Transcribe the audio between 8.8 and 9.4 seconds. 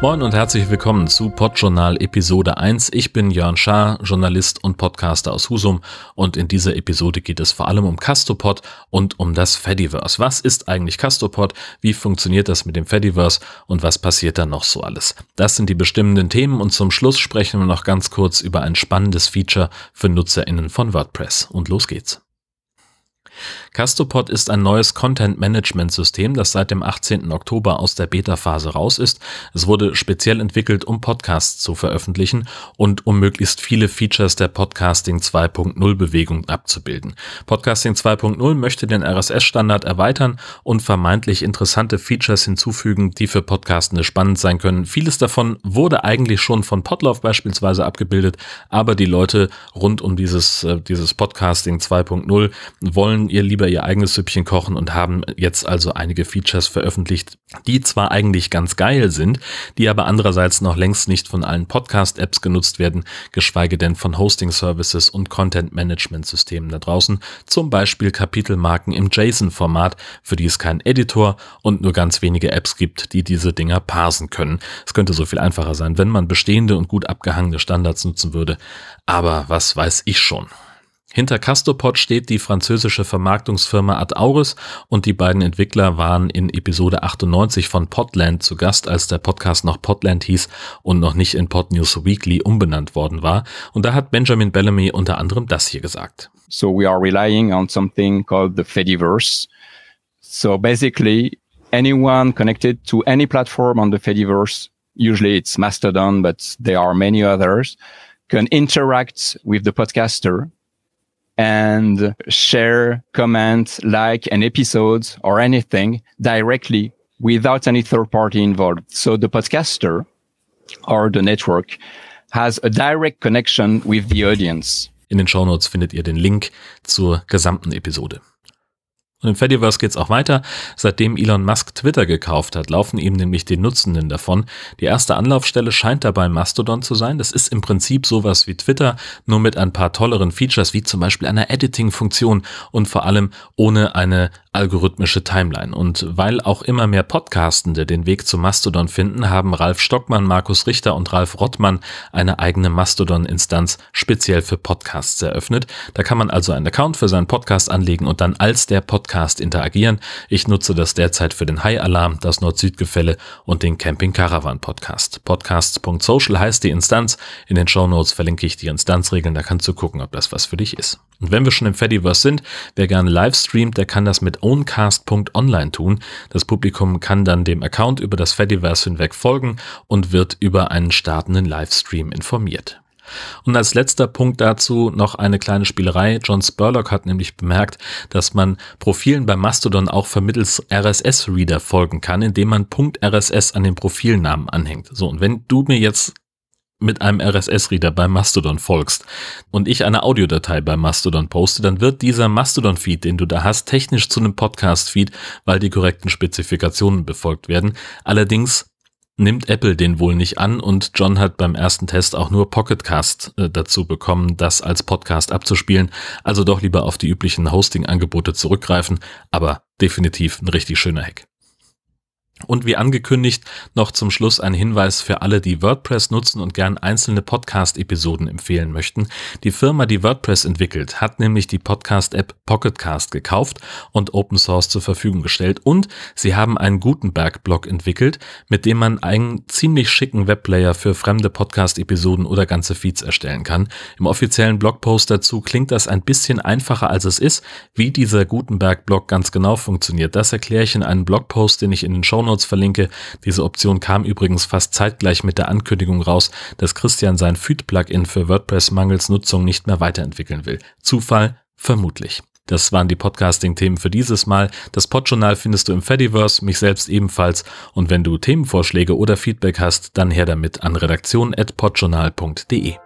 und um